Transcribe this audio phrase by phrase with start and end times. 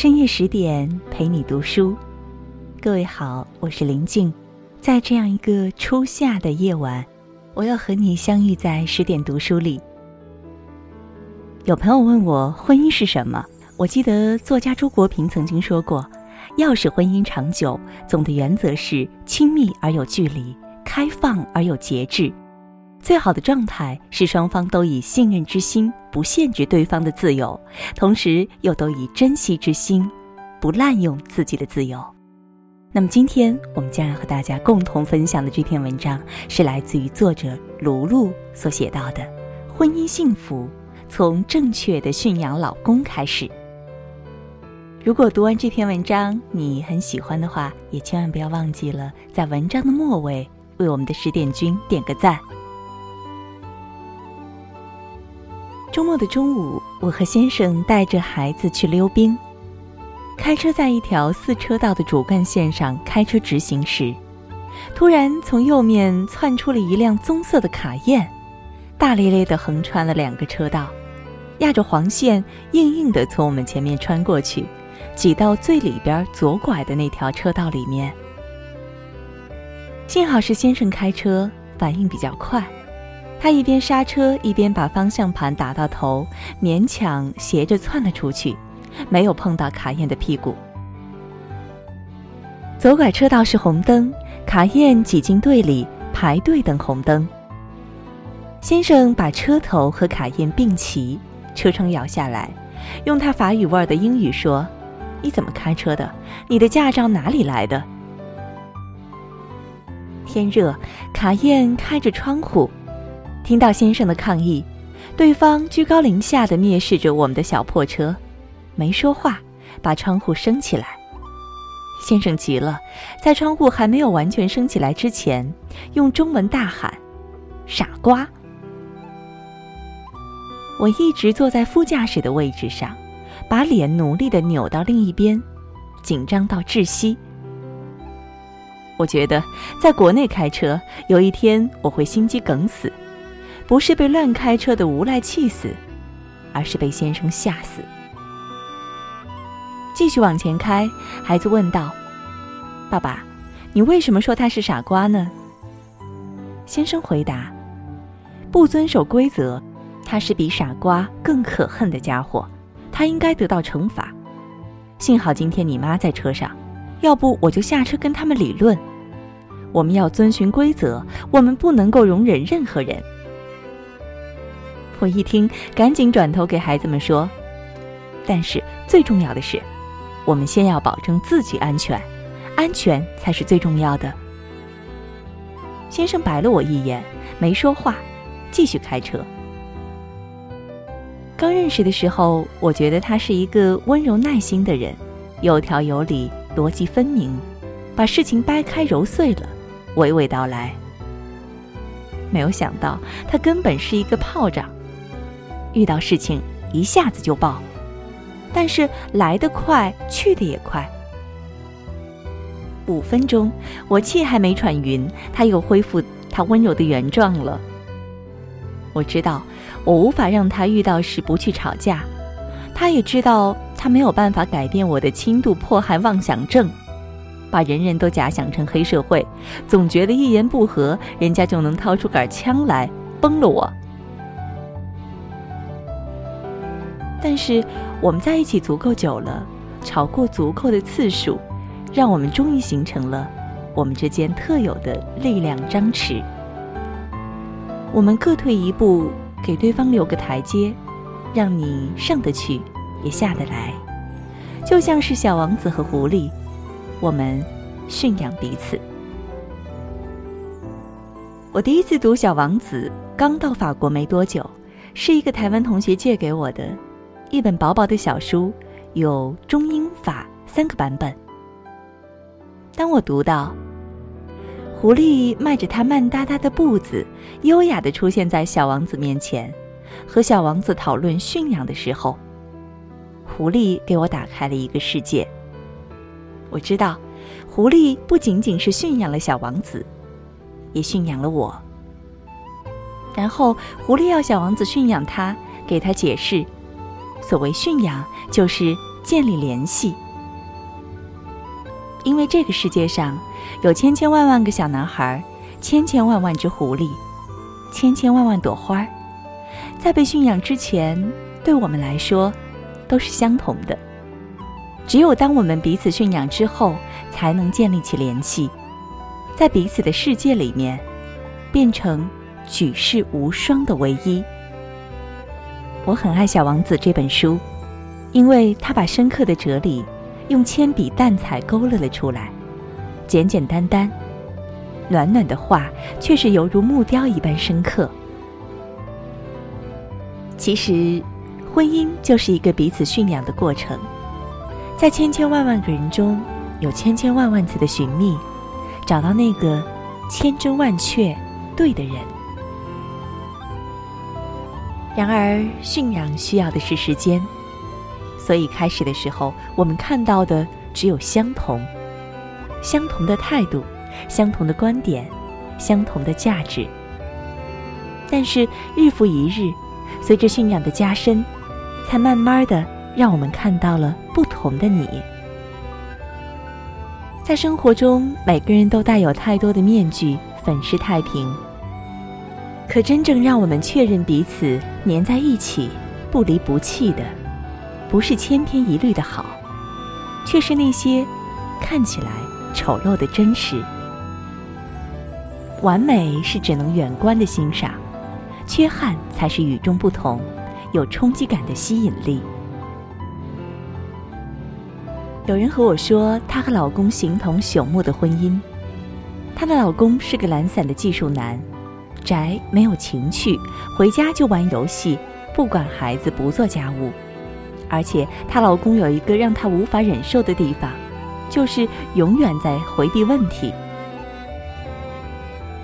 [0.00, 1.94] 深夜十点陪你读书，
[2.80, 4.32] 各位好，我是林静，
[4.80, 7.04] 在这样一个初夏的夜晚，
[7.52, 9.78] 我要和你相遇在十点读书里。
[11.66, 13.44] 有朋友问我婚姻是什么，
[13.76, 16.02] 我记得作家周国平曾经说过，
[16.56, 22.32] 要使婚姻长久，总的原则是亲密而有距离，开放而有节制。
[23.02, 27.58] 最好的状态是双方都以信任之心，不限制对方的自由，
[27.96, 30.08] 同时又都以珍惜之心，
[30.60, 32.02] 不滥用自己的自由。
[32.92, 39.26] 那么今天我们将要和大家共同分享的这篇文章，是来自于作者卢璐所写到的：
[39.72, 40.68] 婚姻幸福
[41.08, 43.50] 从正确的驯养老公开始。
[45.02, 52.38] 如果读完这篇文章你很喜欢的话，也千万不要忘记了在文章的末尾为我们的十点君点个赞。
[55.92, 59.36] 周末的中午，我和先生带着孩子去溜冰。
[60.38, 64.14] 开车在一条四车道的主干线上开车直行时，
[64.94, 68.28] 突然从右面窜出了一辆棕色的卡宴，
[68.96, 70.86] 大咧咧地横穿了两个车道，
[71.58, 74.64] 压着黄线，硬硬地从我们前面穿过去，
[75.16, 78.12] 挤到最里边左拐的那条车道里面。
[80.06, 82.64] 幸好是先生开车，反应比较快。
[83.42, 86.26] 他一边刹车，一边把方向盘打到头，
[86.62, 88.54] 勉强斜着窜了出去，
[89.08, 90.54] 没有碰到卡宴的屁股。
[92.78, 94.12] 左拐车道是红灯，
[94.44, 97.26] 卡宴挤进队里排队等红灯。
[98.60, 101.18] 先生把车头和卡宴并齐，
[101.54, 102.50] 车窗摇下来，
[103.04, 104.66] 用他法语味儿的英语说
[105.22, 106.10] ：“你怎么开车的？
[106.46, 107.82] 你的驾照哪里来的？”
[110.26, 110.74] 天热，
[111.14, 112.70] 卡宴开着窗户。
[113.42, 114.64] 听到先生的抗议，
[115.16, 118.14] 对方居高临下的蔑视着我们的小破车，
[118.76, 119.40] 没说话，
[119.82, 120.86] 把窗户升起来。
[122.06, 122.78] 先生急了，
[123.22, 125.52] 在窗户还没有完全升起来之前，
[125.94, 126.92] 用中文大喊
[127.66, 128.26] ：“傻瓜！”
[130.80, 132.96] 我一直坐在副驾驶的位置上，
[133.48, 135.42] 把脸努力地扭到另一边，
[136.02, 137.16] 紧张到窒息。
[138.96, 139.42] 我觉得
[139.80, 142.90] 在国内开车，有一天我会心肌梗死。
[143.70, 145.68] 不是被乱开车的无赖气死，
[146.52, 147.80] 而是被先生吓死。
[149.94, 150.90] 继续往前开，
[151.22, 151.88] 孩子问道
[152.90, 153.22] ：“爸爸，
[153.72, 155.30] 你为什么说他是傻瓜呢？”
[156.66, 157.52] 先生回答
[158.50, 159.62] ：“不遵守规则，
[160.04, 162.44] 他是比傻瓜更可恨的家伙，
[162.90, 164.12] 他应该得到惩罚。
[164.98, 166.50] 幸好今天你妈在车上，
[167.02, 168.76] 要不我就下车跟他们理论。
[169.70, 173.00] 我们要遵循规则，我们不能够容忍任何人。”
[175.00, 177.28] 我一听，赶紧转头给孩子们说
[178.26, 179.60] ：“但是最重要的是，
[180.26, 182.00] 我们先要保证自己安全，
[182.54, 184.12] 安全才是最重要的。”
[185.88, 187.02] 先生白了我一眼，
[187.38, 187.96] 没说话，
[188.52, 189.24] 继续开车。
[191.34, 194.94] 刚认识的时候，我觉得他是一个温柔耐心的人，
[195.40, 197.34] 有条有理，逻辑分明，
[197.96, 199.48] 把事情掰开揉碎了，
[199.96, 200.74] 娓娓道来。
[202.30, 204.68] 没有想到，他根本是一个炮仗。
[205.72, 206.40] 遇到事情
[206.72, 207.60] 一下子就爆，
[208.52, 210.88] 但是来得快，去的也快。
[212.86, 213.50] 五分钟，
[213.86, 217.60] 我气还没喘匀，他又恢复他温柔的原状了。
[218.92, 219.42] 我知道，
[219.84, 222.02] 我无法让他遇到时不去吵架，
[222.74, 226.68] 他也知道他没有办法改变我的轻度迫害妄想症，
[227.48, 229.24] 把人人都假想成黑社会，
[229.68, 233.72] 总觉得一言不合，人家就能掏出杆枪来崩了我。
[237.22, 237.64] 但是
[238.00, 239.46] 我们在一起足够久了，
[239.82, 241.38] 吵过足够的次数，
[241.92, 243.28] 让我们终于形成了
[243.74, 246.22] 我们之间特有的力量张弛。
[247.92, 249.10] 我们各退一步，
[249.42, 250.72] 给对方留个台阶，
[251.34, 252.60] 让你上得去，
[253.04, 253.72] 也下得来，
[254.64, 256.30] 就像是小王子和狐狸，
[257.00, 257.44] 我们
[257.88, 258.78] 驯养彼此。
[261.52, 264.48] 我第一次读《小王子》，刚到法国没多久，
[264.94, 266.62] 是一个台湾同学借给我的。
[267.30, 268.52] 一本薄薄的小书，
[268.94, 271.14] 有中英法三个版本。
[272.74, 273.54] 当我读到
[274.76, 277.06] 狐狸迈着它慢哒哒的步子，
[277.42, 279.52] 优雅地出现在小王子面前，
[280.08, 282.18] 和小王子讨论驯养的时候，
[283.24, 285.26] 狐狸给我打开了一个世界。
[286.50, 286.98] 我知道，
[287.48, 289.86] 狐狸不仅仅是驯养了小王子，
[290.72, 291.54] 也驯养了我。
[293.14, 293.56] 然后，
[293.86, 296.44] 狐狸要小王子驯养他，给他解释。
[297.22, 299.94] 所谓驯养，就是建立联系。
[302.04, 303.18] 因为这个世界上
[303.62, 305.22] 有千千万万个小男孩，
[305.60, 306.88] 千千万万只狐狸，
[307.72, 308.86] 千千万万朵花，
[309.78, 311.12] 在被驯养之前，
[311.44, 312.32] 对我们来说
[312.88, 313.78] 都是相同的。
[314.86, 316.74] 只有当我们彼此驯养之后，
[317.12, 318.50] 才能建立起联系，
[319.36, 320.80] 在彼此的世界里面，
[321.52, 322.08] 变成
[322.48, 324.24] 举世无双的唯一。
[325.86, 327.38] 我很爱《小王子》这本书，
[328.12, 329.84] 因为他把深刻的哲理
[330.28, 332.30] 用铅笔淡彩勾勒了出来，
[333.06, 333.90] 简简单单，
[334.88, 335.68] 暖暖的话
[335.98, 337.90] 却是犹如木雕一般深刻。
[340.36, 341.02] 其实，
[341.52, 343.78] 婚姻就是一个彼此驯养的过程，
[344.76, 346.20] 在千千万万个人中，
[346.60, 348.16] 有千千万万次的寻觅，
[348.86, 349.62] 找到那个
[350.10, 351.16] 千真万确
[351.56, 351.96] 对的人。
[354.96, 357.20] 然而，驯养需要的是时间，
[358.18, 361.60] 所以开始的时候，我们看到的只有相同、
[362.62, 363.62] 相同的态度、
[364.08, 365.08] 相同的观点、
[365.58, 366.66] 相同的价值。
[368.10, 368.46] 但是
[368.76, 369.52] 日复一日，
[370.02, 371.24] 随着驯养的加深，
[371.88, 372.64] 才慢慢的
[372.96, 374.88] 让我们看到了不同的你。
[377.22, 381.32] 在生活中，每个人都带有太多的面具，粉饰太平。
[382.70, 384.56] 可真正让我们确认彼此
[384.86, 385.68] 粘在一起、
[386.08, 387.02] 不离不弃的，
[387.88, 389.26] 不是千篇一律的好，
[390.24, 391.04] 却是那些
[391.60, 392.06] 看起来
[392.54, 393.60] 丑陋的真实。
[395.62, 397.72] 完美是只能远观的欣赏，
[398.46, 400.20] 缺憾才是与众不同、
[400.72, 402.22] 有冲击感的吸引力。
[405.26, 408.38] 有人和我说，她和老公形同朽木的婚姻。
[409.34, 411.36] 她的老公是个懒散的技术男。
[412.04, 413.38] 宅没有情趣，
[413.76, 414.98] 回家就玩游戏，
[415.34, 416.90] 不管孩子，不做家务。
[417.68, 420.70] 而且她老公有一个让她无法忍受的地方，
[421.28, 423.52] 就是永远在回避问题。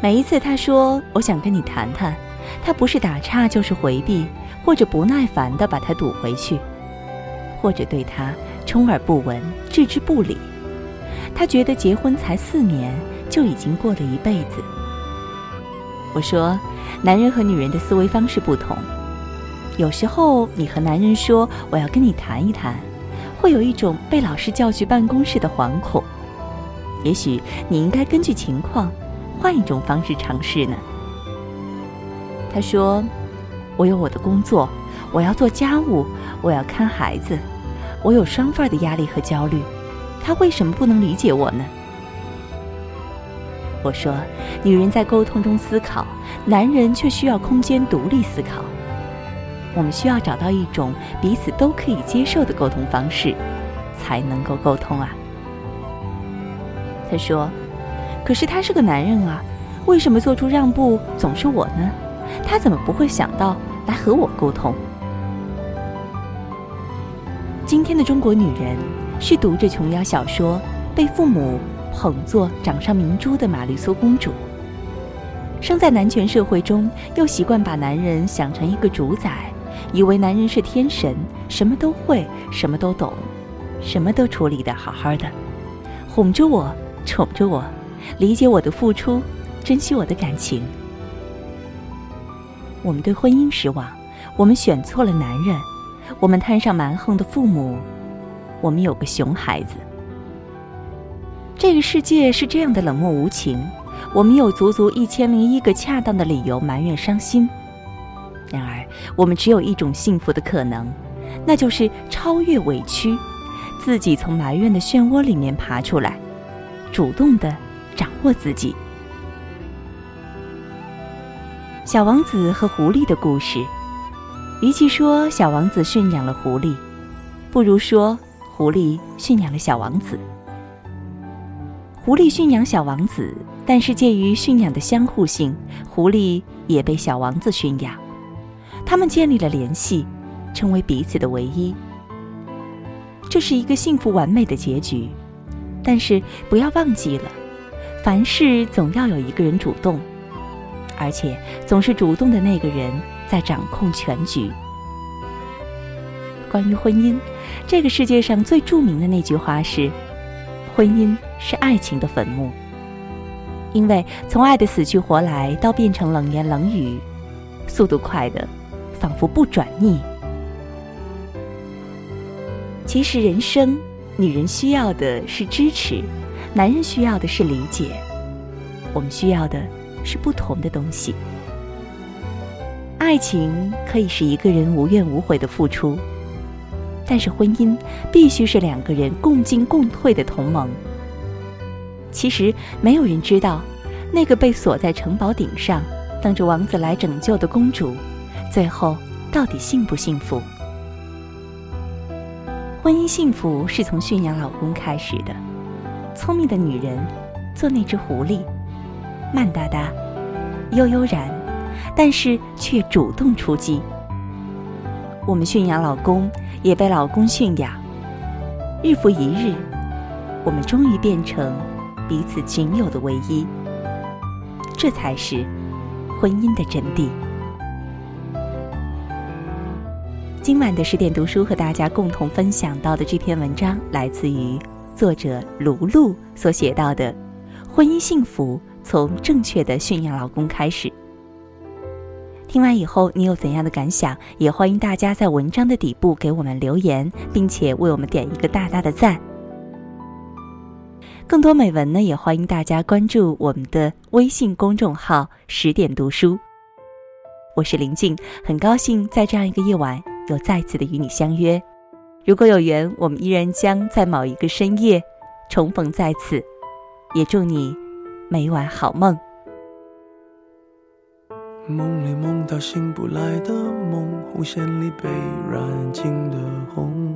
[0.00, 2.14] 每一次她说“我想跟你谈谈”，
[2.62, 4.26] 他不是打岔就是回避，
[4.64, 6.58] 或者不耐烦地把他堵回去，
[7.60, 8.32] 或者对他
[8.64, 10.38] 充耳不闻、置之不理。
[11.34, 12.94] 她觉得结婚才四年，
[13.28, 14.62] 就已经过了一辈子。
[16.14, 16.58] 我说，
[17.02, 18.76] 男人和女人的思维方式不同。
[19.76, 22.74] 有时候，你和男人说“我要跟你谈一谈”，
[23.38, 26.02] 会有一种被老师叫去办公室的惶恐。
[27.04, 28.90] 也许你应该根据情况，
[29.38, 30.74] 换一种方式尝试呢。
[32.52, 33.04] 他说
[33.76, 34.66] ：“我有我的工作，
[35.12, 36.06] 我要做家务，
[36.40, 37.38] 我要看孩子，
[38.02, 39.60] 我有双份的压力和焦虑。
[40.24, 41.62] 他为什么不能理解我呢？”
[43.86, 44.12] 我说，
[44.64, 46.04] 女人在沟通中思考，
[46.44, 48.64] 男人却需要空间独立思考。
[49.76, 50.92] 我们需要找到一种
[51.22, 53.32] 彼此都可以接受的沟通方式，
[53.96, 55.10] 才能够沟通啊。
[57.08, 57.48] 他说
[58.26, 59.40] ：“可是他是个男人啊，
[59.84, 61.88] 为什么做出让步总是我呢？
[62.44, 63.56] 他怎么不会想到
[63.86, 64.74] 来和我沟通？”
[67.64, 68.76] 今天的中国女人
[69.20, 70.60] 是读着琼瑶小说，
[70.92, 71.60] 被父母。
[71.96, 74.30] 捧作掌上明珠的玛丽苏公主，
[75.62, 79.50] 生在男权社会中，又习惯把男人想成一个主宰，
[79.94, 81.16] 以为男人是天神，
[81.48, 83.14] 什么都会，什么都懂，
[83.80, 85.26] 什么都处理的好好的，
[86.06, 86.70] 哄着我，
[87.06, 87.64] 宠着我，
[88.18, 89.22] 理解我的付出，
[89.64, 90.62] 珍惜我的感情。
[92.82, 93.90] 我们对婚姻失望，
[94.36, 95.58] 我们选错了男人，
[96.20, 97.78] 我们摊上蛮横的父母，
[98.60, 99.76] 我们有个熊孩子。
[101.58, 103.58] 这个世界是这样的冷漠无情，
[104.12, 107.48] 我们有足足一千零一个恰当的理由埋怨伤心。
[108.50, 108.84] 然而，
[109.16, 110.86] 我们只有一种幸福的可能，
[111.46, 113.16] 那就是超越委屈，
[113.82, 116.18] 自己从埋怨的漩涡里面爬出来，
[116.92, 117.56] 主动的
[117.96, 118.76] 掌握自己。
[121.86, 123.58] 小王子和狐狸的故事，
[124.60, 126.76] 与其说小王子驯养了狐狸，
[127.50, 128.18] 不如说
[128.54, 130.18] 狐狸驯养了小王子。
[132.06, 133.34] 狐狸驯养小王子，
[133.66, 135.52] 但是介于驯养的相互性，
[135.90, 137.94] 狐狸也被小王子驯养。
[138.86, 140.06] 他们建立了联系，
[140.54, 141.74] 成为彼此的唯一。
[143.28, 145.08] 这是一个幸福完美的结局。
[145.82, 147.24] 但是不要忘记了，
[148.04, 149.98] 凡事总要有一个人主动，
[150.96, 151.36] 而且
[151.66, 152.88] 总是主动的那个人
[153.26, 154.48] 在掌控全局。
[156.52, 157.18] 关于婚姻，
[157.66, 159.90] 这个世界上最著名的那句话是。
[160.76, 162.50] 婚姻是爱情的坟墓，
[163.72, 166.98] 因为从爱的死去活来到变成冷言冷语，
[167.66, 168.46] 速度快的，
[168.98, 169.98] 仿佛不转逆。
[172.86, 173.76] 其实人生，
[174.16, 176.02] 女人需要的是支持，
[176.54, 177.90] 男人需要的是理解。
[178.94, 179.60] 我们需要的
[180.04, 181.14] 是不同的东西。
[182.98, 185.98] 爱情可以是一个人无怨无悔的付出，
[187.06, 187.76] 但是婚姻
[188.10, 190.68] 必须是两个人共进共退的同盟。
[192.10, 193.60] 其实没有人知道，
[194.12, 195.82] 那个被锁在城堡顶上，
[196.22, 197.94] 等着王子来拯救的公主，
[198.50, 198.96] 最后
[199.30, 200.40] 到底幸不幸福。
[202.82, 205.34] 婚姻幸福是从驯养老公开始的。
[206.14, 206.98] 聪明的女人
[207.54, 208.40] 做那只狐狸，
[209.34, 209.92] 慢哒哒，
[210.70, 211.28] 悠悠然，
[211.94, 213.82] 但是却主动出击。
[215.26, 216.30] 我们驯养老公，
[216.62, 217.72] 也被老公驯养。
[218.82, 219.52] 日复一日，
[220.44, 221.52] 我们终于变成
[222.08, 223.46] 彼此仅有的唯一。
[224.76, 225.44] 这才是
[226.20, 227.08] 婚姻的真谛。
[230.42, 234.58] 今晚的十点读书和大家共同分享到的这篇文章，来自于
[234.94, 237.12] 作者卢璐所写到的
[237.68, 240.88] 《婚姻幸福从正确的驯养老公开始》。
[242.46, 244.16] 听完以后，你有怎样的感想？
[244.38, 249.20] 也欢迎大家在文章的底部给我们留言，并且为我们点一个大大的赞。
[251.28, 256.38] 更多美文呢，也欢迎大家关注我们的微信公众号“十点读书”。
[257.56, 260.00] 我是林静，很高兴在这样一个夜晚。
[260.28, 261.60] 又再次的与你相约，
[262.24, 265.02] 如果有缘，我们依然将在某一个深夜
[265.50, 266.40] 重逢在此。
[267.14, 267.74] 也祝你
[268.28, 269.18] 每晚好梦。
[271.66, 275.08] 梦里梦到醒不来的梦，红线里被
[275.50, 276.38] 染尽的
[276.72, 277.15] 红，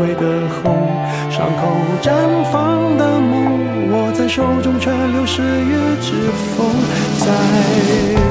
[0.00, 0.88] 微的红，
[1.30, 2.10] 伤口绽
[2.50, 6.14] 放的梦，握在手中却流失于指
[6.56, 6.66] 缝，
[7.18, 8.29] 在。